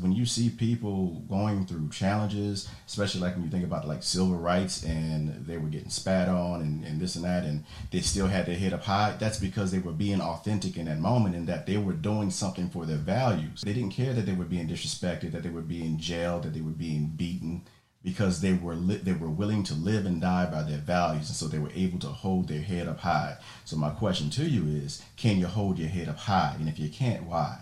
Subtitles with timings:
[0.00, 4.34] When you see people going through challenges, especially like when you think about like civil
[4.36, 8.26] rights and they were getting spat on and, and this and that, and they still
[8.26, 11.46] had their head up high, that's because they were being authentic in that moment and
[11.46, 13.62] that they were doing something for their values.
[13.62, 16.60] They didn't care that they were being disrespected, that they were being jailed, that they
[16.60, 17.62] were being beaten
[18.02, 21.36] because they were li- they were willing to live and die by their values and
[21.36, 23.36] so they were able to hold their head up high.
[23.64, 26.56] So my question to you is can you hold your head up high?
[26.58, 27.58] And if you can't why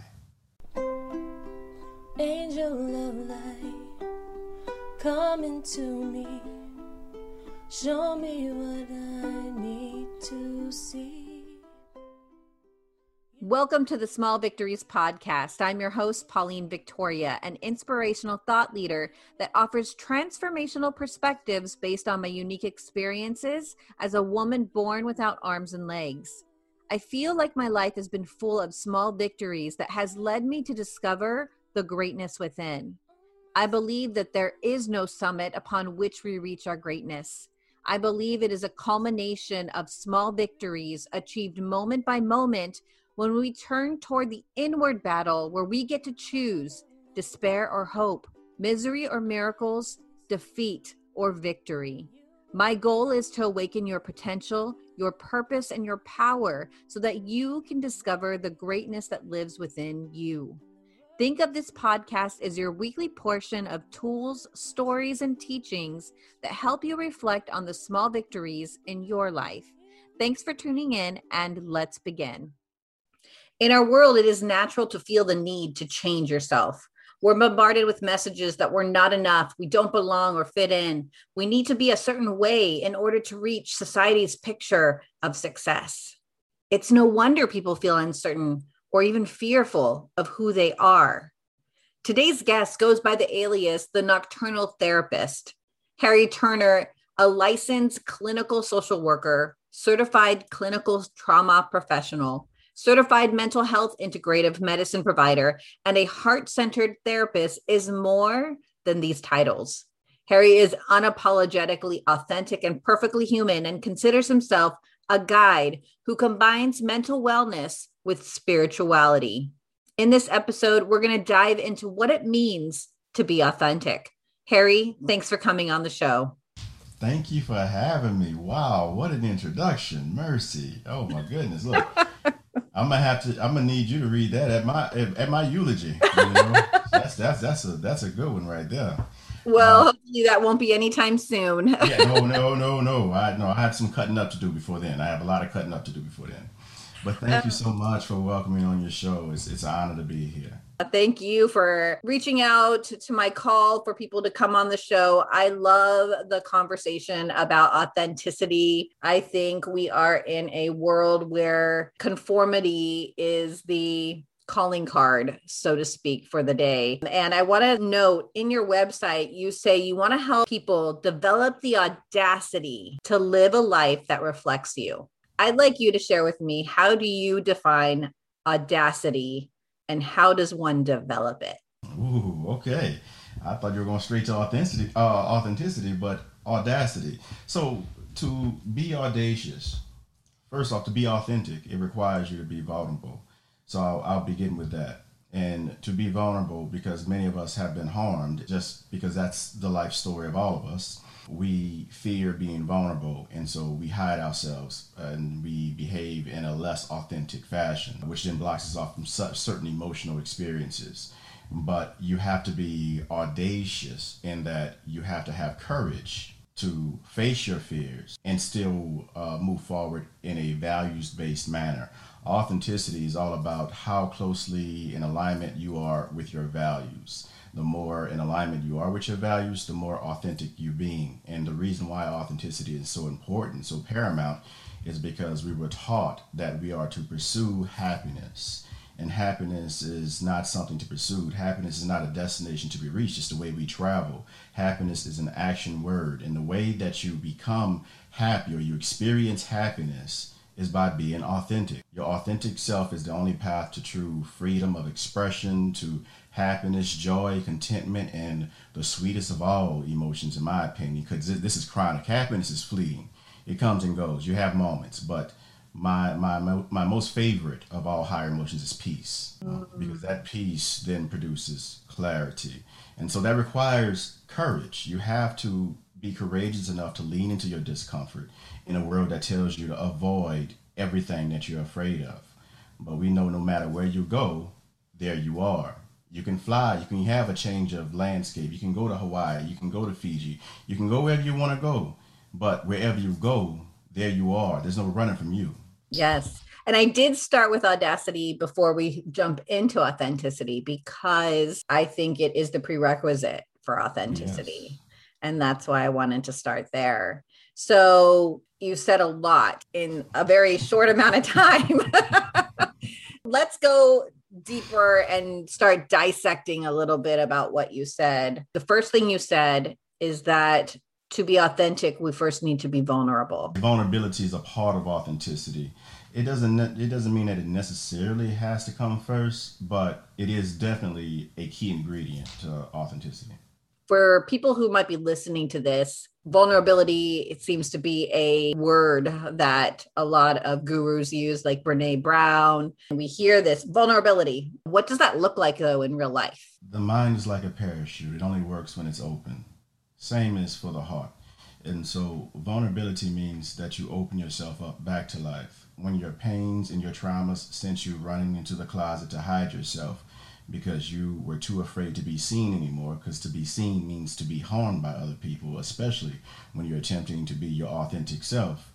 [2.20, 4.08] angel of light
[4.98, 6.26] coming to me
[7.70, 11.24] show me what i need to see
[13.40, 15.60] Welcome to the Small Victories Podcast.
[15.60, 22.20] I'm your host, Pauline Victoria, an inspirational thought leader that offers transformational perspectives based on
[22.20, 26.42] my unique experiences as a woman born without arms and legs.
[26.90, 30.62] I feel like my life has been full of small victories that has led me
[30.64, 32.96] to discover the greatness within.
[33.54, 37.48] I believe that there is no summit upon which we reach our greatness.
[37.86, 42.82] I believe it is a culmination of small victories achieved moment by moment
[43.14, 46.82] when we turn toward the inward battle where we get to choose
[47.14, 48.26] despair or hope,
[48.58, 52.08] misery or miracles, defeat or victory.
[52.52, 57.62] My goal is to awaken your potential, your purpose, and your power so that you
[57.68, 60.58] can discover the greatness that lives within you.
[61.18, 66.84] Think of this podcast as your weekly portion of tools, stories, and teachings that help
[66.84, 69.66] you reflect on the small victories in your life.
[70.18, 72.52] Thanks for tuning in, and let's begin
[73.60, 76.88] in our world, it is natural to feel the need to change yourself.
[77.20, 81.10] We're bombarded with messages that we're not enough, we don't belong or fit in.
[81.34, 86.16] We need to be a certain way in order to reach society's picture of success.
[86.70, 91.32] It's no wonder people feel uncertain or even fearful of who they are.
[92.04, 95.54] Today's guest goes by the alias the nocturnal therapist.
[95.98, 104.60] Harry Turner, a licensed clinical social worker, certified clinical trauma professional, certified mental health integrative
[104.60, 109.84] medicine provider, and a heart centered therapist is more than these titles.
[110.28, 114.74] Harry is unapologetically authentic and perfectly human and considers himself
[115.08, 119.52] a guide who combines mental wellness with spirituality.
[119.98, 124.08] In this episode, we're going to dive into what it means to be authentic.
[124.46, 126.38] Harry, thanks for coming on the show.
[127.00, 128.34] Thank you for having me.
[128.34, 130.14] Wow, what an introduction.
[130.14, 130.80] Mercy.
[130.86, 131.66] Oh my goodness.
[131.66, 131.86] Look,
[132.24, 133.44] I'm gonna have to.
[133.44, 136.00] I'm gonna need you to read that at my at, my eulogy.
[136.16, 136.52] You know?
[136.92, 138.96] that's that's that's a that's a good one right there.
[139.44, 141.68] Well, uh, hopefully that won't be anytime soon.
[141.68, 143.12] yeah, no, no, no, no.
[143.12, 145.00] I no, I have some cutting up to do before then.
[145.00, 146.50] I have a lot of cutting up to do before then.
[147.04, 149.30] But thank you um, so much for welcoming on your show.
[149.32, 150.60] It's it's an honor to be here.
[150.80, 154.76] Uh, thank you for reaching out to my call for people to come on the
[154.76, 155.24] show.
[155.30, 158.90] I love the conversation about authenticity.
[159.02, 165.84] I think we are in a world where conformity is the calling card, so to
[165.84, 167.00] speak, for the day.
[167.08, 171.00] And I want to note in your website, you say you want to help people
[171.00, 175.08] develop the audacity to live a life that reflects you.
[175.38, 178.12] I'd like you to share with me how do you define
[178.46, 179.50] audacity
[179.88, 181.56] and how does one develop it?
[181.98, 182.98] Ooh, okay.
[183.44, 187.20] I thought you were going straight to authenticity, uh, authenticity, but audacity.
[187.46, 187.84] So
[188.16, 189.80] to be audacious,
[190.50, 193.22] first off, to be authentic, it requires you to be vulnerable.
[193.66, 195.04] So I'll, I'll begin with that.
[195.32, 199.68] And to be vulnerable, because many of us have been harmed, just because that's the
[199.68, 201.00] life story of all of us
[201.30, 206.90] we fear being vulnerable and so we hide ourselves and we behave in a less
[206.90, 211.12] authentic fashion which then blocks us off from such certain emotional experiences
[211.50, 217.46] but you have to be audacious in that you have to have courage to face
[217.46, 221.88] your fears and still uh, move forward in a values based manner.
[222.28, 228.06] Authenticity is all about how closely in alignment you are with your values the more
[228.06, 231.20] in alignment you are with your values, the more authentic you're being.
[231.26, 234.42] And the reason why authenticity is so important, so paramount,
[234.84, 238.64] is because we were taught that we are to pursue happiness.
[238.96, 241.30] And happiness is not something to pursue.
[241.30, 243.18] Happiness is not a destination to be reached.
[243.18, 244.26] It's the way we travel.
[244.52, 246.20] Happiness is an action word.
[246.20, 251.84] And the way that you become happy or you experience happiness is by being authentic.
[251.94, 257.40] Your authentic self is the only path to true freedom of expression, to happiness, joy,
[257.44, 262.04] contentment, and the sweetest of all emotions, in my opinion, because this is chronic.
[262.04, 263.08] Happiness is fleeting,
[263.46, 264.26] it comes and goes.
[264.26, 265.32] You have moments, but
[265.72, 266.38] my my
[266.70, 269.78] my most favorite of all higher emotions is peace mm-hmm.
[269.78, 272.64] because that peace then produces clarity
[272.96, 277.60] and so that requires courage you have to be courageous enough to lean into your
[277.60, 278.30] discomfort
[278.66, 282.22] in a world that tells you to avoid everything that you're afraid of
[282.78, 284.52] but we know no matter where you go
[284.96, 285.76] there you are
[286.10, 289.44] you can fly you can have a change of landscape you can go to hawaii
[289.44, 291.96] you can go to fiji you can go wherever you want to go
[292.32, 293.60] but wherever you go
[293.92, 295.54] there you are there's no running from you
[295.90, 296.42] Yes.
[296.66, 302.36] And I did start with audacity before we jump into authenticity because I think it
[302.36, 304.68] is the prerequisite for authenticity.
[304.70, 304.80] Yes.
[305.22, 307.24] And that's why I wanted to start there.
[307.54, 311.80] So you said a lot in a very short amount of time.
[313.24, 314.04] Let's go
[314.42, 318.44] deeper and start dissecting a little bit about what you said.
[318.54, 320.76] The first thing you said is that
[321.10, 323.54] to be authentic, we first need to be vulnerable.
[323.58, 325.72] Vulnerability is a part of authenticity.
[326.14, 330.54] It doesn't it doesn't mean that it necessarily has to come first, but it is
[330.54, 333.34] definitely a key ingredient to authenticity.
[333.88, 339.10] For people who might be listening to this, vulnerability it seems to be a word
[339.38, 342.74] that a lot of gurus use like Brené Brown.
[342.90, 344.52] We hear this vulnerability.
[344.64, 346.52] What does that look like though in real life?
[346.68, 348.14] The mind is like a parachute.
[348.14, 349.46] It only works when it's open.
[349.96, 351.10] Same is for the heart.
[351.64, 355.66] And so vulnerability means that you open yourself up back to life.
[355.76, 360.04] When your pains and your traumas sent you running into the closet to hide yourself
[360.50, 364.24] because you were too afraid to be seen anymore, because to be seen means to
[364.24, 366.14] be harmed by other people, especially
[366.54, 368.72] when you're attempting to be your authentic self.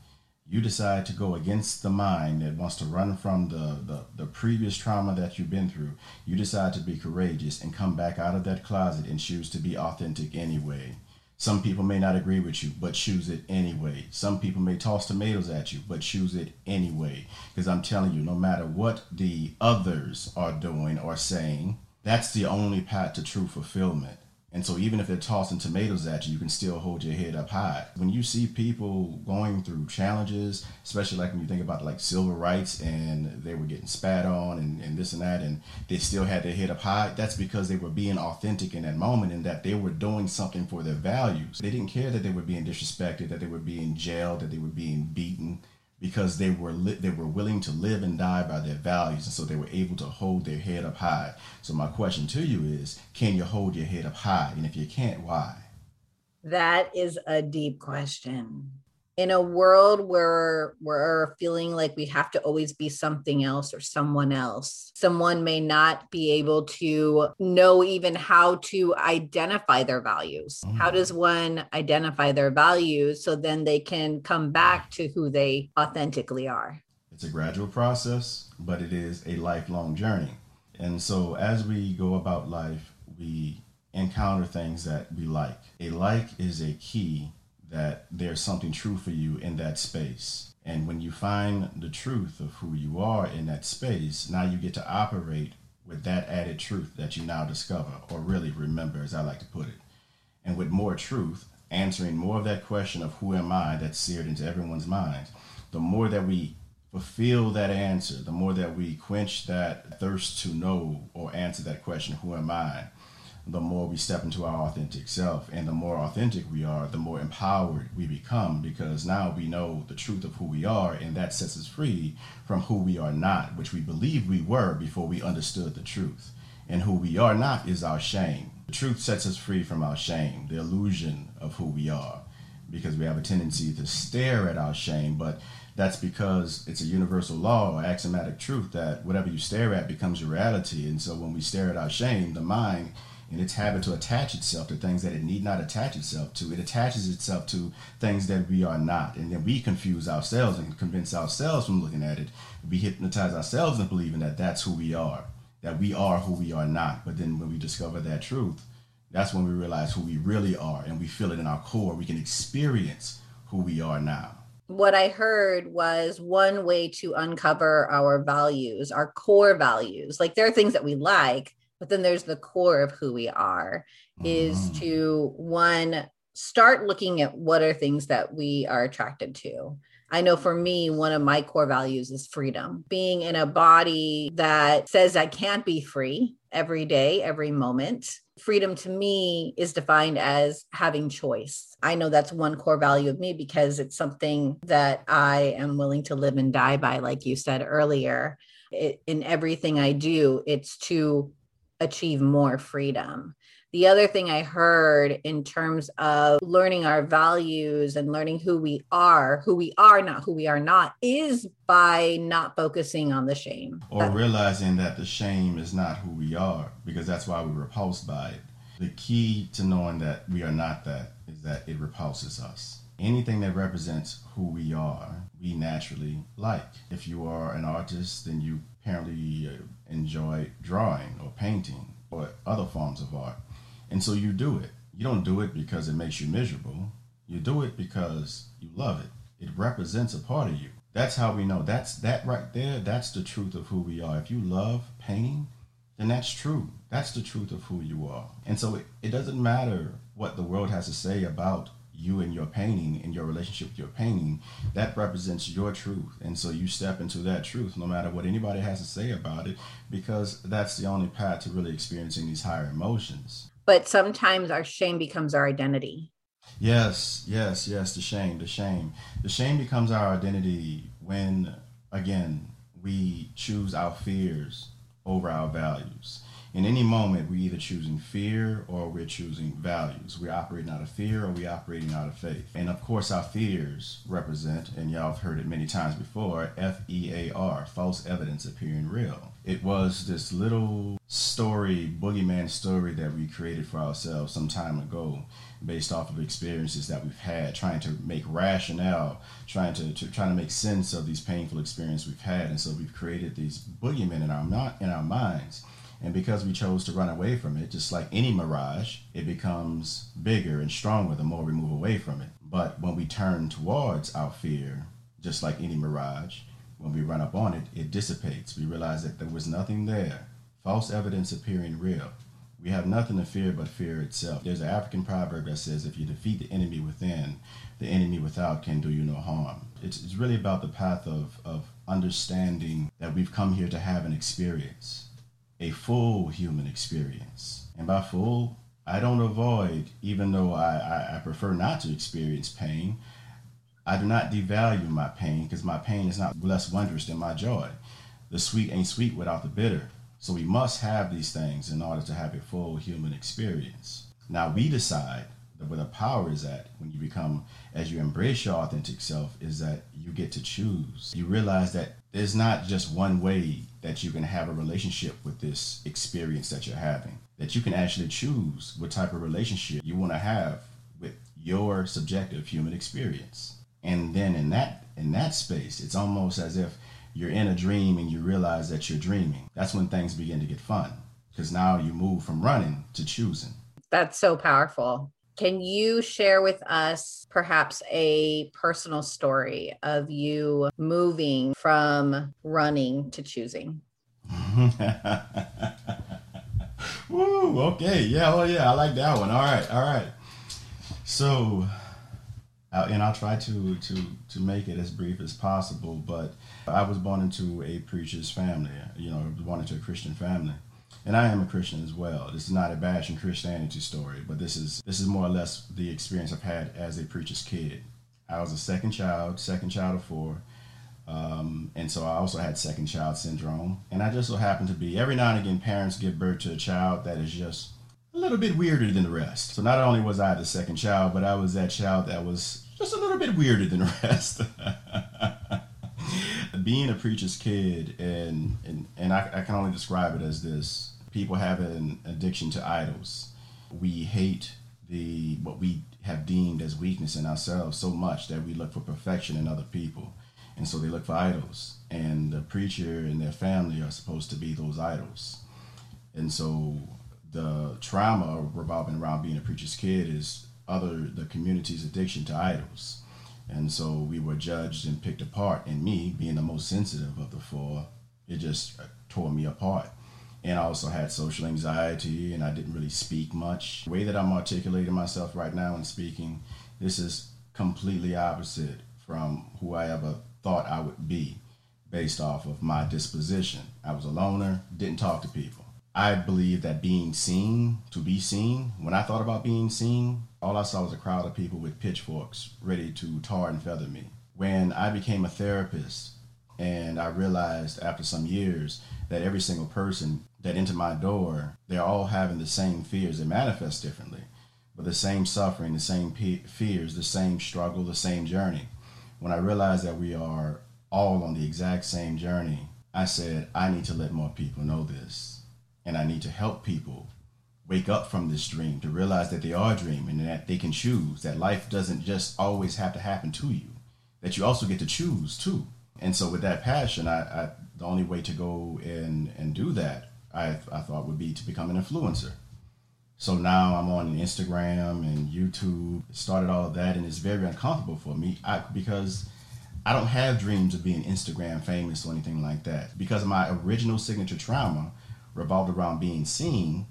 [0.48, 4.26] You decide to go against the mind that wants to run from the, the, the
[4.26, 5.92] previous trauma that you've been through.
[6.26, 9.58] You decide to be courageous and come back out of that closet and choose to
[9.58, 10.98] be authentic anyway.
[11.38, 14.06] Some people may not agree with you, but choose it anyway.
[14.12, 17.28] Some people may toss tomatoes at you, but choose it anyway.
[17.54, 22.46] Because I'm telling you, no matter what the others are doing or saying, that's the
[22.46, 24.18] only path to true fulfillment.
[24.54, 27.36] And so even if they're tossing tomatoes at you, you can still hold your head
[27.36, 27.88] up high.
[27.96, 32.34] When you see people going through challenges, especially like when you think about like civil
[32.34, 36.24] rights and they were getting spat on and, and this and that, and they still
[36.24, 39.44] had their head up high, that's because they were being authentic in that moment and
[39.44, 41.58] that they were doing something for their values.
[41.60, 44.60] They didn't care that they were being disrespected, that they were being jailed, that they
[44.60, 45.43] were being beaten
[46.04, 49.34] because they were li- they were willing to live and die by their values and
[49.34, 51.34] so they were able to hold their head up high.
[51.62, 54.52] So my question to you is can you hold your head up high?
[54.58, 55.56] And if you can't why?
[56.44, 58.72] That is a deep question
[59.18, 63.80] in a world where we're feeling like we have to always be something else or
[63.80, 70.62] someone else, someone may not be able to know even how to identify their values.
[70.66, 70.78] Mm.
[70.78, 75.70] How does one identify their values so then they can come back to who they
[75.80, 76.82] authentically are?
[77.12, 80.32] It's a gradual process, but it is a lifelong journey.
[80.80, 83.62] And so as we go about life, we
[83.94, 85.60] encounter things that we like.
[85.80, 87.32] A like is a key
[87.74, 90.54] that there's something true for you in that space.
[90.64, 94.58] And when you find the truth of who you are in that space, now you
[94.58, 95.54] get to operate
[95.86, 99.46] with that added truth that you now discover, or really remember, as I like to
[99.46, 99.74] put it.
[100.46, 104.28] And with more truth, answering more of that question of who am I that's seared
[104.28, 105.28] into everyone's mind,
[105.72, 106.56] the more that we
[106.92, 111.84] fulfill that answer, the more that we quench that thirst to know or answer that
[111.84, 112.86] question, who am I?
[113.46, 115.50] The more we step into our authentic self.
[115.52, 119.84] And the more authentic we are, the more empowered we become because now we know
[119.88, 122.16] the truth of who we are, and that sets us free
[122.48, 126.32] from who we are not, which we believe we were before we understood the truth.
[126.70, 128.52] And who we are not is our shame.
[128.68, 132.22] The truth sets us free from our shame, the illusion of who we are,
[132.72, 135.42] because we have a tendency to stare at our shame, but
[135.76, 140.22] that's because it's a universal law or axiomatic truth that whatever you stare at becomes
[140.22, 140.88] your reality.
[140.88, 142.94] And so when we stare at our shame, the mind
[143.32, 146.54] in its habit to attach itself to things that it need not attach itself to.
[146.54, 149.16] It attaches itself to things that we are not.
[149.16, 152.30] And then we confuse ourselves and convince ourselves from looking at it.
[152.70, 155.26] We hypnotize ourselves into believing that that's who we are,
[155.62, 157.06] that we are who we are not.
[157.06, 158.62] But then when we discover that truth,
[159.12, 161.94] that's when we realize who we really are and we feel it in our core.
[161.94, 164.38] We can experience who we are now
[164.68, 170.20] what I heard was one way to uncover our values, our core values.
[170.20, 173.28] Like there are things that we like, but then there's the core of who we
[173.28, 173.86] are
[174.24, 174.80] is mm.
[174.80, 179.78] to one start looking at what are things that we are attracted to
[180.14, 182.86] I know for me, one of my core values is freedom.
[182.88, 188.76] Being in a body that says I can't be free every day, every moment, freedom
[188.76, 191.76] to me is defined as having choice.
[191.82, 196.04] I know that's one core value of me because it's something that I am willing
[196.04, 198.38] to live and die by, like you said earlier.
[198.72, 201.32] It, in everything I do, it's to
[201.80, 203.36] achieve more freedom.
[203.74, 208.84] The other thing I heard in terms of learning our values and learning who we
[208.92, 213.34] are, who we are, not who we are not, is by not focusing on the
[213.34, 213.84] shame.
[213.90, 218.06] Or realizing that the shame is not who we are, because that's why we're repulsed
[218.06, 218.42] by it.
[218.80, 222.82] The key to knowing that we are not that is that it repulses us.
[223.00, 226.62] Anything that represents who we are, we naturally like.
[226.92, 232.66] If you are an artist, then you apparently uh, enjoy drawing or painting or other
[232.66, 233.36] forms of art
[233.94, 234.72] and so you do it.
[234.98, 236.92] You don't do it because it makes you miserable.
[237.28, 239.46] You do it because you love it.
[239.46, 240.70] It represents a part of you.
[240.94, 241.62] That's how we know.
[241.62, 242.80] That's that right there.
[242.80, 244.18] That's the truth of who we are.
[244.18, 245.48] If you love painting,
[245.98, 246.70] then that's true.
[246.90, 248.32] That's the truth of who you are.
[248.48, 252.34] And so it, it doesn't matter what the world has to say about you and
[252.34, 254.42] your painting and your relationship with your painting.
[254.74, 256.18] That represents your truth.
[256.22, 259.48] And so you step into that truth no matter what anybody has to say about
[259.48, 259.58] it,
[259.90, 264.98] because that's the only path to really experiencing these higher emotions but sometimes our shame
[264.98, 266.12] becomes our identity.
[266.60, 268.94] Yes, yes, yes, the shame, the shame.
[269.22, 271.56] The shame becomes our identity when,
[271.92, 272.50] again,
[272.82, 274.70] we choose our fears
[275.06, 276.23] over our values.
[276.54, 280.20] In any moment, we're either choosing fear or we're choosing values.
[280.22, 282.46] We're operating out of fear or we're operating out of faith.
[282.54, 286.82] And of course, our fears represent, and y'all have heard it many times before, F
[286.88, 289.34] E A R, false evidence appearing real.
[289.44, 295.24] It was this little story, boogeyman story that we created for ourselves some time ago
[295.66, 300.30] based off of experiences that we've had, trying to make rationale, trying to, to trying
[300.30, 302.52] to make sense of these painful experiences we've had.
[302.52, 305.64] And so we've created these boogeymen in our not in our minds
[306.04, 310.10] and because we chose to run away from it, just like any mirage, it becomes
[310.22, 312.28] bigger and stronger the more we move away from it.
[312.44, 314.86] But when we turn towards our fear,
[315.22, 316.40] just like any mirage,
[316.78, 318.58] when we run up on it, it dissipates.
[318.58, 320.28] We realize that there was nothing there.
[320.62, 322.12] False evidence appearing real.
[322.62, 324.44] We have nothing to fear but fear itself.
[324.44, 327.40] There's an African proverb that says, if you defeat the enemy within,
[327.80, 329.68] the enemy without can do you no harm.
[329.82, 334.06] It's, it's really about the path of, of understanding that we've come here to have
[334.06, 335.08] an experience
[335.64, 337.68] a full human experience.
[337.78, 342.50] And by full, I don't avoid, even though I, I, I prefer not to experience
[342.50, 342.98] pain,
[343.86, 347.34] I do not devalue my pain because my pain is not less wondrous than my
[347.34, 347.70] joy.
[348.30, 349.90] The sweet ain't sweet without the bitter.
[350.20, 354.08] So we must have these things in order to have a full human experience.
[354.30, 355.26] Now we decide
[355.70, 359.60] where the power is at when you become, as you embrace your authentic self, is
[359.60, 361.14] that you get to choose.
[361.16, 365.40] You realize that there's not just one way that you can have a relationship with
[365.40, 367.20] this experience that you're having.
[367.38, 370.62] That you can actually choose what type of relationship you want to have
[371.02, 373.58] with your subjective human experience.
[373.84, 376.78] And then in that in that space, it's almost as if
[377.14, 379.50] you're in a dream and you realize that you're dreaming.
[379.56, 380.92] That's when things begin to get fun
[381.32, 383.54] because now you move from running to choosing.
[383.90, 385.12] That's so powerful.
[385.36, 393.24] Can you share with us perhaps a personal story of you moving from running to
[393.24, 393.82] choosing?
[397.10, 398.04] Woo, okay.
[398.04, 399.32] Yeah, oh yeah, I like that one.
[399.32, 400.08] All right, all right.
[401.04, 401.68] So,
[402.72, 405.96] uh, and I'll try to to to make it as brief as possible.
[405.96, 406.36] But
[406.68, 408.72] I was born into a preacher's family.
[408.96, 410.54] You know, born into a Christian family
[411.06, 412.30] and I am a Christian as well.
[412.32, 415.68] This is not a bashing Christianity story, but this is this is more or less
[415.76, 417.84] the experience I've had as a preacher's kid.
[418.30, 420.42] I was a second child, second child of four,
[421.08, 423.84] um, and so I also had second child syndrome.
[423.92, 426.54] And I just so happened to be every now and again parents give birth to
[426.54, 427.72] a child that is just
[428.14, 429.56] a little bit weirder than the rest.
[429.56, 432.66] So not only was I the second child, but I was that child that was
[432.78, 434.42] just a little bit weirder than the rest.
[436.64, 440.93] Being a preacher's kid, and and, and I, I can only describe it as this
[441.14, 443.30] people have an addiction to idols.
[443.72, 444.54] We hate
[444.90, 448.82] the what we have deemed as weakness in ourselves so much that we look for
[448.82, 450.14] perfection in other people.
[450.58, 451.78] And so they look for idols.
[451.90, 455.38] And the preacher and their family are supposed to be those idols.
[456.14, 456.78] And so
[457.32, 463.02] the trauma revolving around being a preacher's kid is other the community's addiction to idols.
[463.50, 465.66] And so we were judged and picked apart.
[465.68, 467.88] And me, being the most sensitive of the four,
[468.28, 468.80] it just
[469.10, 469.90] tore me apart
[470.44, 473.86] and I also had social anxiety and I didn't really speak much.
[473.86, 476.44] The way that I'm articulating myself right now and speaking,
[476.82, 481.38] this is completely opposite from who I ever thought I would be
[481.90, 483.62] based off of my disposition.
[483.86, 485.64] I was a loner, didn't talk to people.
[485.96, 490.58] I believe that being seen, to be seen, when I thought about being seen, all
[490.58, 494.10] I saw was a crowd of people with pitchforks ready to tar and feather me.
[494.36, 496.13] When I became a therapist
[496.60, 501.82] and I realized after some years that every single person that entered my door, they're
[501.84, 503.20] all having the same fears.
[503.20, 504.22] They manifest differently,
[504.76, 508.68] but the same suffering, the same pe- fears, the same struggle, the same journey.
[509.20, 510.60] When I realized that we are
[510.92, 514.84] all on the exact same journey, I said, I need to let more people know
[514.84, 515.42] this.
[515.86, 517.08] And I need to help people
[517.68, 520.72] wake up from this dream to realize that they are dreaming and that they can
[520.72, 523.68] choose, that life doesn't just always have to happen to you,
[524.22, 525.66] that you also get to choose too.
[526.00, 529.72] And so, with that passion, I, I the only way to go and, and do
[529.74, 532.32] that, I, I thought would be to become an influencer.
[533.18, 536.04] So now I'm on Instagram and YouTube.
[536.12, 539.28] Started all of that, and it's very uncomfortable for me I, because
[539.86, 542.98] I don't have dreams of being Instagram famous or anything like that.
[542.98, 544.92] Because my original signature trauma
[545.36, 546.88] revolved around being seen.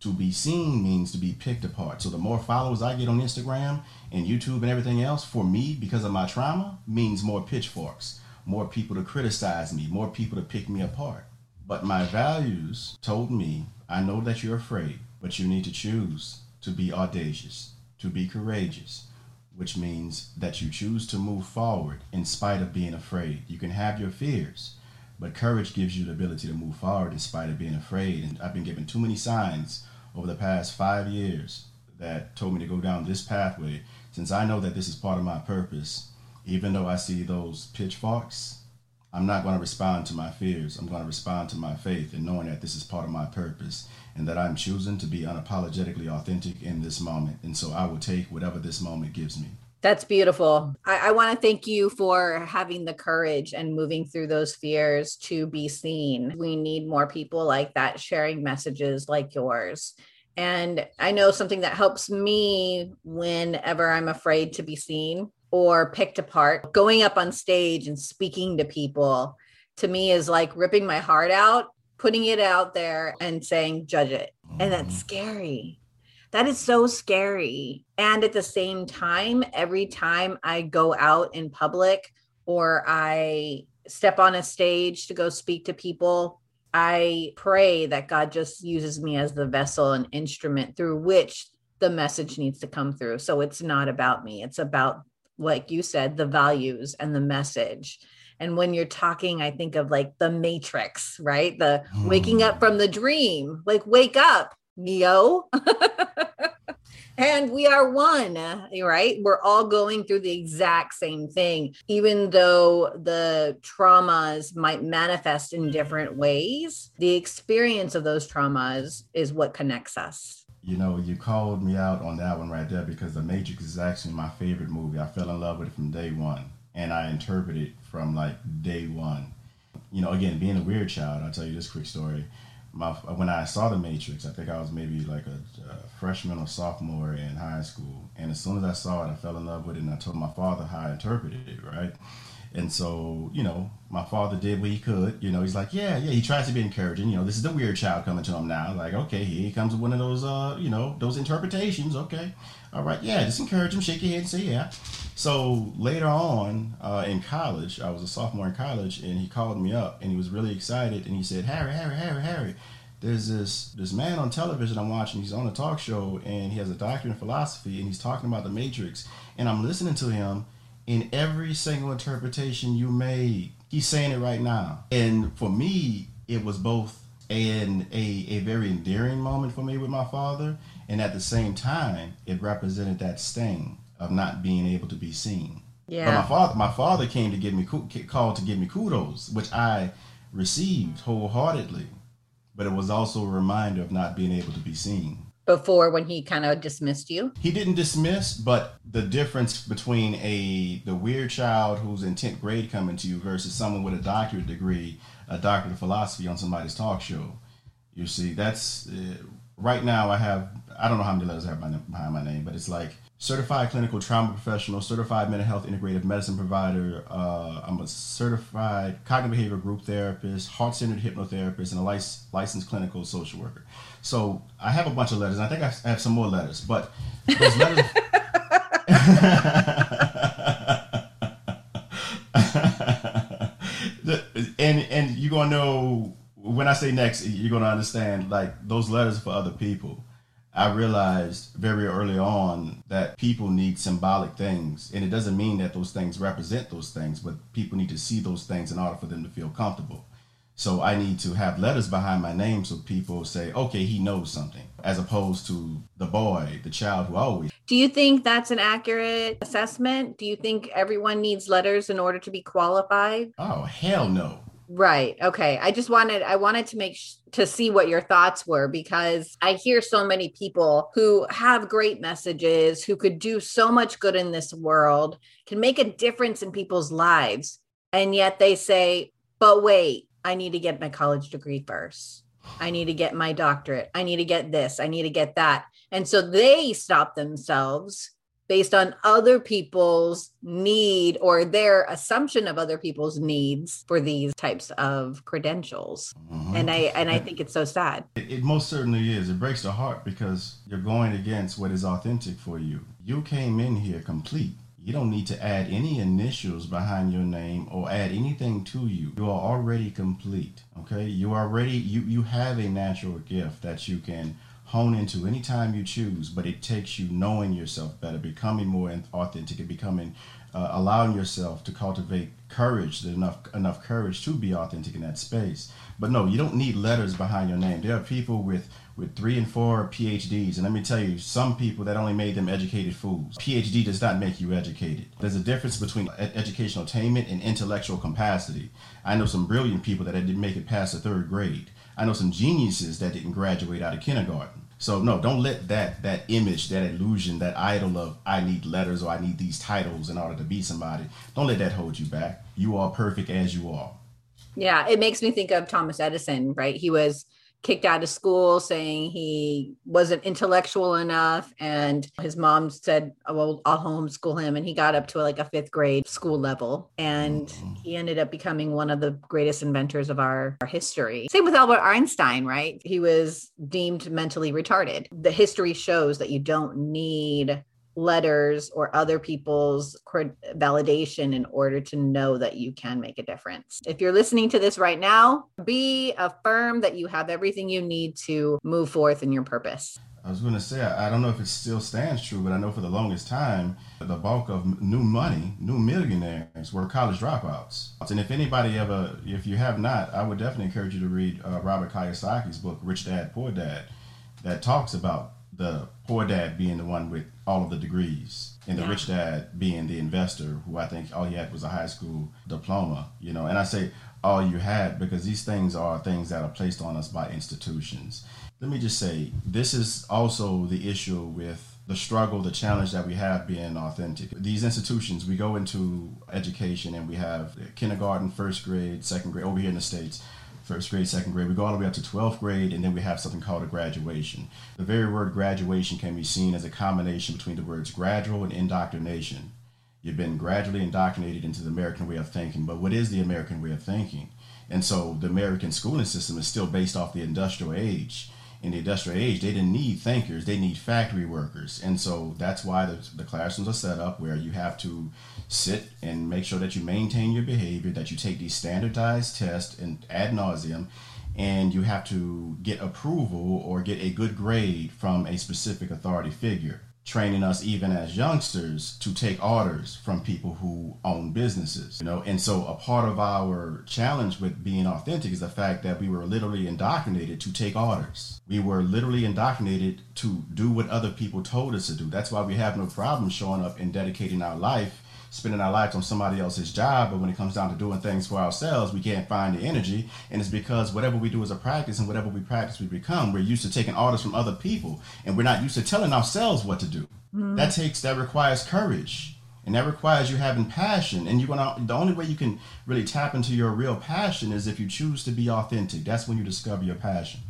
[0.00, 2.02] To be seen means to be picked apart.
[2.02, 3.82] So the more followers I get on Instagram
[4.12, 8.66] and YouTube and everything else, for me, because of my trauma, means more pitchforks, more
[8.66, 11.24] people to criticize me, more people to pick me apart.
[11.66, 16.40] But my values told me, I know that you're afraid, but you need to choose
[16.60, 19.06] to be audacious, to be courageous,
[19.56, 23.42] which means that you choose to move forward in spite of being afraid.
[23.48, 24.74] You can have your fears,
[25.18, 28.24] but courage gives you the ability to move forward in spite of being afraid.
[28.24, 31.66] And I've been given too many signs over the past five years
[31.98, 33.82] that told me to go down this pathway.
[34.12, 36.08] Since I know that this is part of my purpose,
[36.46, 38.58] even though I see those pitchforks,
[39.12, 40.76] I'm not going to respond to my fears.
[40.76, 43.26] I'm going to respond to my faith and knowing that this is part of my
[43.26, 47.38] purpose and that I'm choosing to be unapologetically authentic in this moment.
[47.44, 49.46] And so I will take whatever this moment gives me.
[49.82, 50.74] That's beautiful.
[50.84, 55.16] I, I want to thank you for having the courage and moving through those fears
[55.16, 56.34] to be seen.
[56.36, 59.94] We need more people like that sharing messages like yours.
[60.36, 66.18] And I know something that helps me whenever I'm afraid to be seen or picked
[66.18, 69.36] apart, going up on stage and speaking to people
[69.76, 74.10] to me is like ripping my heart out, putting it out there and saying, judge
[74.10, 74.34] it.
[74.58, 74.98] And that's mm-hmm.
[74.98, 75.78] scary
[76.34, 77.84] that is so scary.
[77.96, 82.12] And at the same time, every time I go out in public
[82.44, 86.40] or I step on a stage to go speak to people,
[86.72, 91.46] I pray that God just uses me as the vessel and instrument through which
[91.78, 93.20] the message needs to come through.
[93.20, 95.02] So it's not about me, it's about,
[95.38, 97.98] like you said, the values and the message.
[98.40, 101.58] And when you're talking, I think of like the matrix, right?
[101.58, 102.60] The waking up hmm.
[102.60, 105.48] from the dream, like wake up, Neo.
[107.18, 109.18] and we are one, right?
[109.22, 115.70] We're all going through the exact same thing, even though the traumas might manifest in
[115.70, 116.90] different ways.
[116.98, 120.43] The experience of those traumas is what connects us.
[120.64, 123.78] You know, you called me out on that one right there because The Matrix is
[123.78, 124.98] actually my favorite movie.
[124.98, 128.86] I fell in love with it from day one, and I interpreted from like day
[128.86, 129.32] one.
[129.92, 132.24] You know, again, being a weird child, I'll tell you this quick story
[132.74, 135.38] my when I saw The Matrix, I think I was maybe like a,
[135.70, 139.14] a, freshman or sophomore in high school, and as soon as I saw it, I
[139.14, 141.92] fell in love with it, and I told my father how I interpreted it, right?
[142.54, 145.18] And so, you know, my father did what he could.
[145.20, 146.12] You know, he's like, yeah, yeah.
[146.12, 147.08] He tries to be encouraging.
[147.08, 148.74] You know, this is the weird child coming to him now.
[148.74, 151.96] Like, okay, here he comes with one of those, uh, you know, those interpretations.
[151.96, 152.32] Okay,
[152.72, 153.24] all right, yeah.
[153.24, 154.70] Just encourage him, shake your head, and say yeah.
[155.16, 159.60] So later on uh, in college, I was a sophomore in college, and he called
[159.60, 162.54] me up, and he was really excited, and he said, Harry, Harry, Harry, Harry.
[163.00, 165.20] There's this this man on television I'm watching.
[165.20, 168.28] He's on a talk show, and he has a doctorate in philosophy, and he's talking
[168.28, 169.06] about the Matrix.
[169.36, 170.46] And I'm listening to him,
[170.86, 174.84] in every single interpretation you made, he's saying it right now.
[174.90, 179.90] And for me, it was both an a, a very endearing moment for me with
[179.90, 184.88] my father, and at the same time, it represented that sting of not being able
[184.88, 185.62] to be seen.
[185.86, 186.06] Yeah.
[186.06, 189.52] But my father, my father came to give me called to give me kudos, which
[189.52, 189.92] I
[190.32, 191.86] received wholeheartedly.
[192.56, 196.06] But it was also a reminder of not being able to be seen before when
[196.06, 197.32] he kind of dismissed you?
[197.40, 202.70] He didn't dismiss, but the difference between a the weird child who's in 10th grade
[202.70, 206.74] coming to you versus someone with a doctorate degree, a doctorate of philosophy on somebody's
[206.74, 207.38] talk show.
[207.94, 209.16] You see, that's uh,
[209.56, 212.44] right now I have I don't know how many letters I have behind my name,
[212.44, 212.90] but it's like
[213.24, 217.02] certified clinical trauma professional, certified mental health integrative medicine provider.
[217.08, 222.68] Uh, I'm a certified cognitive behavior group therapist, heart centered hypnotherapist, and a lic- licensed
[222.68, 223.64] clinical social worker.
[224.02, 225.38] So I have a bunch of letters.
[225.38, 226.92] I think I have some more letters, but
[227.26, 227.86] those letters.
[234.58, 238.90] and and you're gonna know when I say next, you're going to understand like those
[238.90, 240.04] letters for other people.
[240.54, 244.92] I realized very early on that people need symbolic things.
[244.94, 248.20] And it doesn't mean that those things represent those things, but people need to see
[248.20, 250.06] those things in order for them to feel comfortable.
[250.56, 254.30] So I need to have letters behind my name so people say, okay, he knows
[254.30, 257.50] something, as opposed to the boy, the child who always.
[257.66, 260.16] Do you think that's an accurate assessment?
[260.16, 263.32] Do you think everyone needs letters in order to be qualified?
[263.36, 264.38] Oh, hell no.
[264.66, 265.16] Right.
[265.20, 265.58] Okay.
[265.60, 269.36] I just wanted I wanted to make sh- to see what your thoughts were because
[269.42, 274.16] I hear so many people who have great messages, who could do so much good
[274.16, 277.60] in this world, can make a difference in people's lives,
[277.92, 282.24] and yet they say, "But wait, I need to get my college degree first.
[282.58, 283.90] I need to get my doctorate.
[283.94, 284.80] I need to get this.
[284.80, 288.13] I need to get that." And so they stop themselves
[288.48, 294.70] based on other people's need or their assumption of other people's needs for these types
[294.72, 296.56] of credentials mm-hmm.
[296.56, 299.62] and i and i think it's so sad it, it, most certainly is it breaks
[299.62, 304.00] the heart because you're going against what is authentic for you you came in here
[304.00, 304.52] complete
[304.84, 309.12] you don't need to add any initials behind your name or add anything to you.
[309.16, 310.62] You are already complete.
[310.80, 311.04] Okay?
[311.04, 314.36] You already you you have a natural gift that you can
[314.74, 319.60] hone into anytime you choose, but it takes you knowing yourself better, becoming more authentic,
[319.60, 320.12] and becoming,
[320.52, 325.70] uh, allowing yourself to cultivate courage, enough enough courage to be authentic in that space.
[326.00, 327.82] But no, you don't need letters behind your name.
[327.82, 331.56] There are people with with three and four PhDs, and let me tell you, some
[331.56, 333.36] people that only made them educated fools.
[333.38, 335.06] PhD does not make you educated.
[335.20, 338.70] There's a difference between educational attainment and intellectual capacity.
[339.04, 341.70] I know some brilliant people that didn't make it past the third grade.
[341.96, 344.53] I know some geniuses that didn't graduate out of kindergarten.
[344.78, 349.02] So no, don't let that that image, that illusion, that idol of I need letters
[349.02, 351.04] or I need these titles in order to be somebody.
[351.34, 352.44] Don't let that hold you back.
[352.56, 353.92] You are perfect as you are.
[354.56, 356.76] Yeah, it makes me think of Thomas Edison, right?
[356.76, 357.26] He was
[357.64, 361.52] kicked out of school saying he wasn't intellectual enough.
[361.58, 364.54] And his mom said oh, well i'll homeschool him.
[364.54, 366.92] And he got up to like a fifth grade school level.
[366.98, 367.74] And mm-hmm.
[367.82, 371.26] he ended up becoming one of the greatest inventors of our, our history.
[371.32, 372.80] Same with albert einstein right?
[372.84, 375.06] He was deemed mentally retarded.
[375.10, 377.64] The history shows that you don't need
[377.96, 380.00] letters or other people's
[380.56, 383.80] validation in order to know that you can make a difference.
[383.86, 388.16] If you're listening to this right now, be affirm that you have everything you need
[388.26, 389.98] to move forth in your purpose.
[390.24, 392.56] I was going to say, I don't know if it still stands true, but I
[392.56, 397.90] know for the longest time, the bulk of new money, new millionaires were college dropouts.
[398.10, 401.42] And if anybody ever, if you have not, I would definitely encourage you to read
[401.44, 403.84] uh, Robert Kiyosaki's book, Rich Dad, Poor Dad,
[404.42, 408.78] that talks about the poor dad being the one with all of the degrees and
[408.78, 408.88] the yeah.
[408.88, 412.32] rich dad being the investor who I think all he had was a high school
[412.46, 413.46] diploma, you know.
[413.46, 413.90] And I say
[414.22, 418.24] all you had because these things are things that are placed on us by institutions.
[418.60, 423.06] Let me just say this is also the issue with the struggle, the challenge that
[423.06, 424.30] we have being authentic.
[424.30, 429.58] These institutions, we go into education and we have kindergarten, first grade, second grade over
[429.58, 430.22] here in the States
[430.64, 431.46] first grade, second grade.
[431.46, 433.62] We go all the way up to 12th grade, and then we have something called
[433.62, 434.48] a graduation.
[434.76, 438.52] The very word graduation can be seen as a combination between the words gradual and
[438.52, 439.52] indoctrination.
[440.02, 443.62] You've been gradually indoctrinated into the American way of thinking, but what is the American
[443.62, 444.30] way of thinking?
[444.68, 448.30] And so the American schooling system is still based off the industrial age
[448.64, 451.82] in the industrial age, they didn't need thinkers, they need factory workers.
[451.84, 455.10] And so that's why the, the, classrooms are set up where you have to
[455.48, 459.78] sit and make sure that you maintain your behavior, that you take these standardized tests
[459.78, 460.86] and ad nauseum,
[461.36, 466.30] and you have to get approval or get a good grade from a specific authority
[466.30, 472.06] figure training us even as youngsters to take orders from people who own businesses you
[472.06, 472.22] know?
[472.26, 476.08] And so a part of our challenge with being authentic is the fact that we
[476.08, 478.40] were literally indoctrinated to take orders.
[478.48, 482.10] We were literally indoctrinated to do what other people told us to do.
[482.10, 485.02] That's why we have no problem showing up and dedicating our life
[485.34, 488.24] spending our lives on somebody else's job, but when it comes down to doing things
[488.24, 490.08] for ourselves, we can't find the energy.
[490.30, 493.32] And it's because whatever we do as a practice and whatever we practice, we become.
[493.32, 496.64] We're used to taking orders from other people, and we're not used to telling ourselves
[496.64, 497.08] what to do.
[497.34, 497.56] Mm-hmm.
[497.56, 501.26] That takes that requires courage, and that requires you having passion.
[501.26, 504.68] And you're gonna the only way you can really tap into your real passion is
[504.68, 506.04] if you choose to be authentic.
[506.04, 507.40] That's when you discover your passion.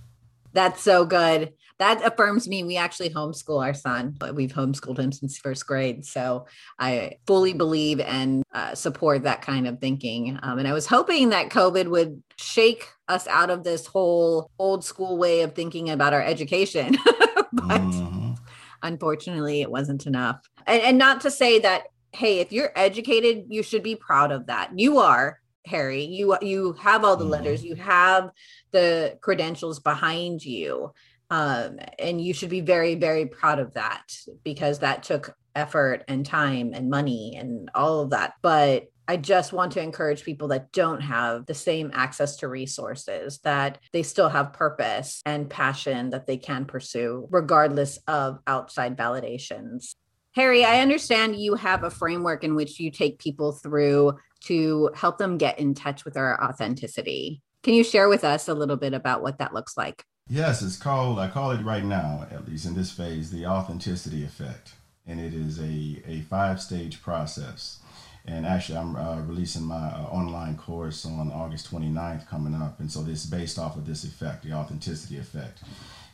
[0.55, 1.53] That's so good.
[1.79, 2.63] That affirms me.
[2.63, 4.15] We actually homeschool our son.
[4.17, 6.05] But we've homeschooled him since first grade.
[6.07, 6.47] So
[6.79, 10.39] I fully believe and uh, support that kind of thinking.
[10.43, 14.85] Um, and I was hoping that COVID would shake us out of this whole old
[14.85, 16.97] school way of thinking about our education.
[17.53, 18.35] but mm-hmm.
[18.83, 20.49] unfortunately, it wasn't enough.
[20.67, 24.47] And, and not to say that, hey, if you're educated, you should be proud of
[24.47, 24.71] that.
[24.79, 26.05] You are Harry.
[26.05, 28.31] You you have all the letters, you have
[28.73, 30.93] the credentials behind you.
[31.31, 34.13] Um, and you should be very, very proud of that
[34.45, 38.35] because that took effort and time and money and all of that.
[38.43, 43.39] But I just want to encourage people that don't have the same access to resources,
[43.41, 49.97] that they still have purpose and passion that they can pursue, regardless of outside validations.
[50.35, 54.15] Harry, I understand you have a framework in which you take people through
[54.47, 57.43] to help them get in touch with their authenticity.
[57.63, 60.05] Can you share with us a little bit about what that looks like?
[60.29, 64.25] Yes, it's called, I call it right now, at least in this phase, the authenticity
[64.25, 64.75] effect.
[65.07, 67.81] And it is a, a five stage process.
[68.27, 72.81] And actually, I'm uh, releasing my uh, online course on August 29th coming up.
[72.81, 75.61] And so this is based off of this effect, the authenticity effect.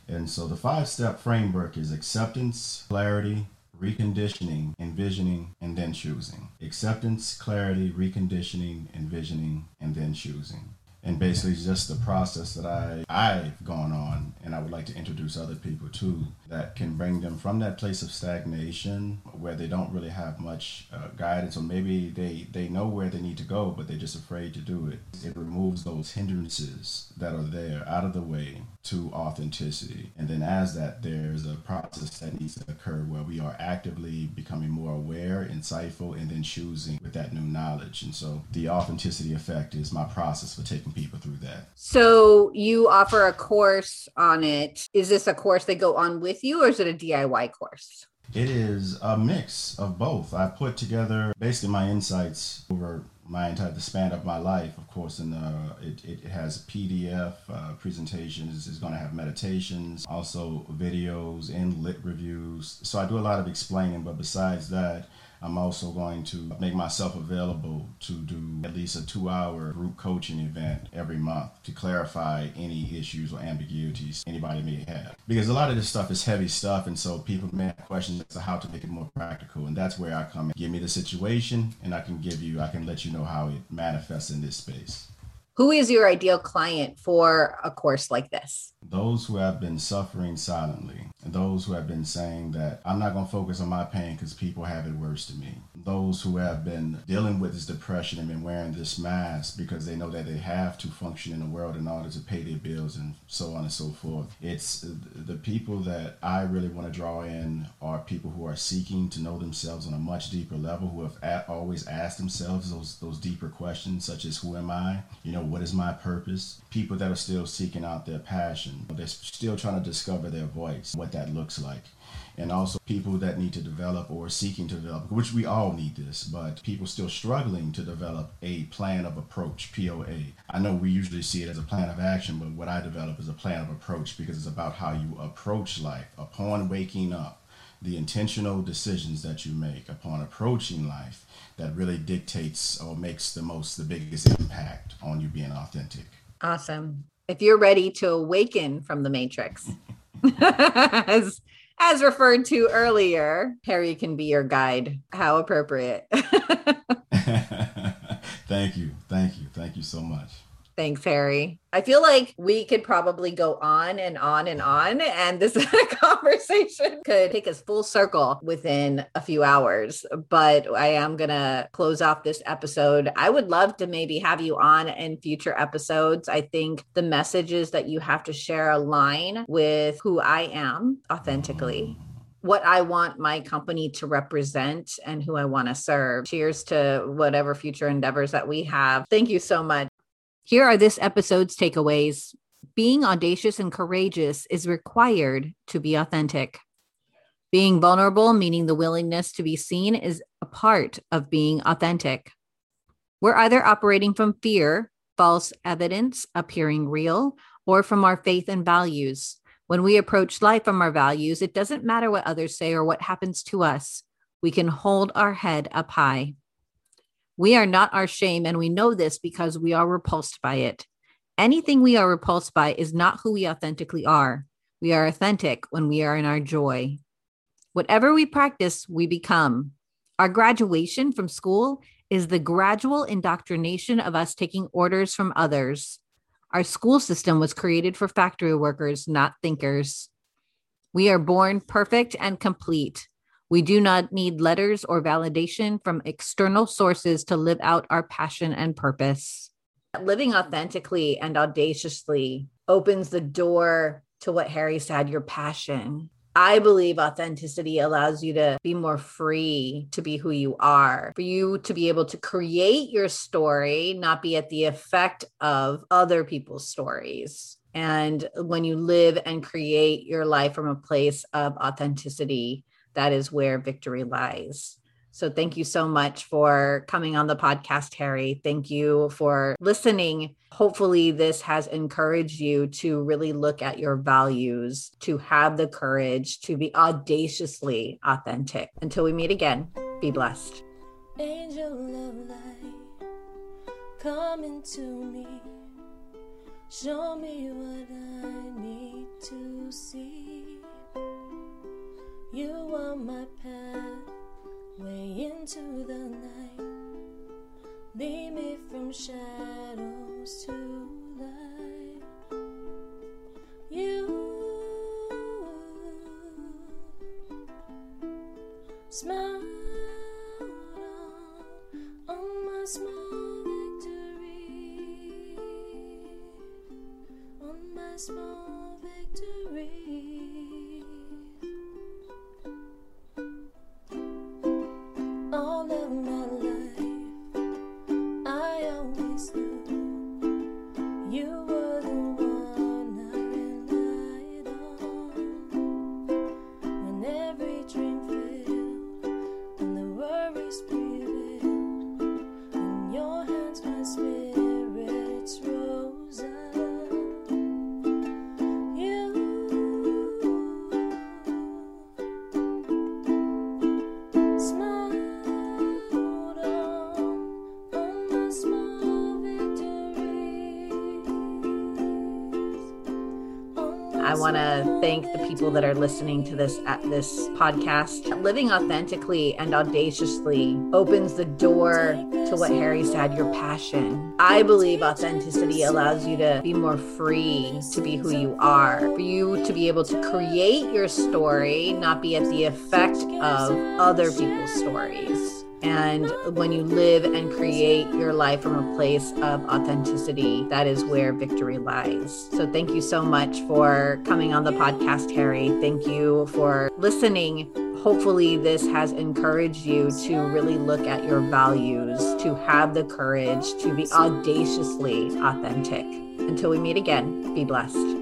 [0.09, 3.47] And so the five step framework is acceptance, clarity,
[3.81, 6.49] reconditioning, envisioning, and then choosing.
[6.61, 10.75] Acceptance, clarity, reconditioning, envisioning, and then choosing.
[11.03, 14.95] And basically, just the process that I, I've gone on, and I would like to
[14.95, 19.65] introduce other people too that can bring them from that place of stagnation where they
[19.65, 23.43] don't really have much uh, guidance, or maybe they, they know where they need to
[23.43, 24.99] go, but they're just afraid to do it.
[25.25, 30.11] It removes those hindrances that are there out of the way to authenticity.
[30.17, 34.25] And then, as that, there's a process that needs to occur where we are actively
[34.25, 38.01] becoming more aware, insightful, and then choosing with that new knowledge.
[38.01, 41.69] And so, the authenticity effect is my process for taking people through that.
[41.75, 44.87] So you offer a course on it.
[44.93, 48.07] Is this a course they go on with you or is it a DIY course?
[48.33, 50.33] It is a mix of both.
[50.33, 54.77] I put together basically my insights over my entire the span of my life.
[54.77, 58.67] Of course, and uh, it, it has PDF uh, presentations.
[58.67, 62.79] It's going to have meditations, also videos and lit reviews.
[62.83, 64.01] So I do a lot of explaining.
[64.01, 65.07] But besides that,
[65.43, 69.97] I'm also going to make myself available to do at least a two hour group
[69.97, 75.15] coaching event every month to clarify any issues or ambiguities anybody may have.
[75.27, 78.21] Because a lot of this stuff is heavy stuff, and so people may have questions
[78.21, 79.65] as to how to make it more practical.
[79.65, 80.53] And that's where I come in.
[80.55, 83.47] Give me the situation, and I can give you, I can let you know how
[83.47, 85.07] it manifests in this space.
[85.55, 88.73] Who is your ideal client for a course like this?
[88.83, 93.25] Those who have been suffering silently, those who have been saying that I'm not going
[93.25, 95.55] to focus on my pain because people have it worse than me.
[95.75, 99.95] Those who have been dealing with this depression and been wearing this mask because they
[99.95, 102.97] know that they have to function in the world in order to pay their bills
[102.97, 104.35] and so on and so forth.
[104.41, 108.55] It's uh, the people that I really want to draw in are people who are
[108.55, 112.99] seeking to know themselves on a much deeper level, who have always asked themselves those
[112.99, 115.03] those deeper questions, such as who am I?
[115.23, 116.61] You know, what is my purpose?
[116.69, 120.93] People that are still seeking out their passion, they're still trying to discover their voice,
[120.95, 121.83] what that looks like
[122.37, 125.95] and also people that need to develop or seeking to develop, which we all need
[125.95, 130.33] this, but people still struggling to develop a plan of approach, POA.
[130.49, 133.19] I know we usually see it as a plan of action, but what I develop
[133.19, 137.43] is a plan of approach because it's about how you approach life upon waking up,
[137.81, 141.25] the intentional decisions that you make upon approaching life
[141.57, 146.05] that really dictates or makes the most, the biggest impact on you being authentic.
[146.41, 147.03] Awesome.
[147.31, 149.71] If you're ready to awaken from the matrix,
[150.41, 151.39] as
[151.79, 154.99] as referred to earlier, Harry can be your guide.
[155.13, 156.07] How appropriate.
[158.49, 158.91] thank you.
[159.07, 159.45] Thank you.
[159.53, 160.29] Thank you so much.
[160.81, 161.59] Thanks, Harry.
[161.71, 165.55] I feel like we could probably go on and on and on, and this
[165.91, 170.03] conversation could take us full circle within a few hours.
[170.29, 173.11] But I am going to close off this episode.
[173.15, 176.27] I would love to maybe have you on in future episodes.
[176.27, 181.95] I think the messages that you have to share align with who I am authentically
[182.43, 186.25] what I want my company to represent and who I want to serve.
[186.25, 189.05] Cheers to whatever future endeavors that we have.
[189.11, 189.87] Thank you so much.
[190.51, 192.35] Here are this episode's takeaways.
[192.75, 196.59] Being audacious and courageous is required to be authentic.
[197.53, 202.33] Being vulnerable, meaning the willingness to be seen, is a part of being authentic.
[203.21, 209.37] We're either operating from fear, false evidence appearing real, or from our faith and values.
[209.67, 213.03] When we approach life from our values, it doesn't matter what others say or what
[213.03, 214.03] happens to us.
[214.43, 216.33] We can hold our head up high.
[217.41, 220.85] We are not our shame, and we know this because we are repulsed by it.
[221.39, 224.45] Anything we are repulsed by is not who we authentically are.
[224.79, 226.99] We are authentic when we are in our joy.
[227.73, 229.71] Whatever we practice, we become.
[230.19, 235.97] Our graduation from school is the gradual indoctrination of us taking orders from others.
[236.53, 240.09] Our school system was created for factory workers, not thinkers.
[240.93, 243.07] We are born perfect and complete.
[243.51, 248.53] We do not need letters or validation from external sources to live out our passion
[248.53, 249.49] and purpose.
[250.01, 256.09] Living authentically and audaciously opens the door to what Harry said your passion.
[256.33, 261.21] I believe authenticity allows you to be more free to be who you are, for
[261.21, 266.23] you to be able to create your story, not be at the effect of other
[266.23, 267.57] people's stories.
[267.73, 273.31] And when you live and create your life from a place of authenticity, that is
[273.31, 274.77] where victory lies.
[275.13, 278.39] So thank you so much for coming on the podcast, Harry.
[278.43, 280.35] Thank you for listening.
[280.53, 286.39] Hopefully, this has encouraged you to really look at your values, to have the courage
[286.41, 288.69] to be audaciously authentic.
[288.81, 289.67] Until we meet again,
[289.99, 290.63] be blessed.
[291.19, 293.07] Angel of light,
[293.99, 295.27] come into me.
[296.69, 300.30] Show me what I need to see.
[302.33, 304.07] You are my path,
[304.77, 306.61] way into the night.
[307.93, 310.53] Lead me from shadows to
[311.19, 312.01] light.
[313.69, 314.07] You
[318.89, 319.41] smile
[322.07, 325.35] on my small victory,
[327.41, 328.30] on my small
[374.11, 378.21] I want to thank the people that are listening to this at this podcast.
[378.21, 384.13] Living authentically and audaciously opens the door to what Harry said, your passion.
[384.19, 388.99] I believe authenticity allows you to be more free to be who you are, for
[388.99, 394.11] you to be able to create your story, not be at the effect of other
[394.11, 395.40] people's stories.
[395.61, 400.83] And when you live and create your life from a place of authenticity, that is
[400.83, 402.29] where victory lies.
[402.31, 405.49] So thank you so much for coming on the podcast, Harry.
[405.61, 407.51] Thank you for listening.
[407.83, 413.53] Hopefully, this has encouraged you to really look at your values, to have the courage
[413.61, 415.85] to be audaciously authentic.
[416.19, 418.00] Until we meet again, be blessed.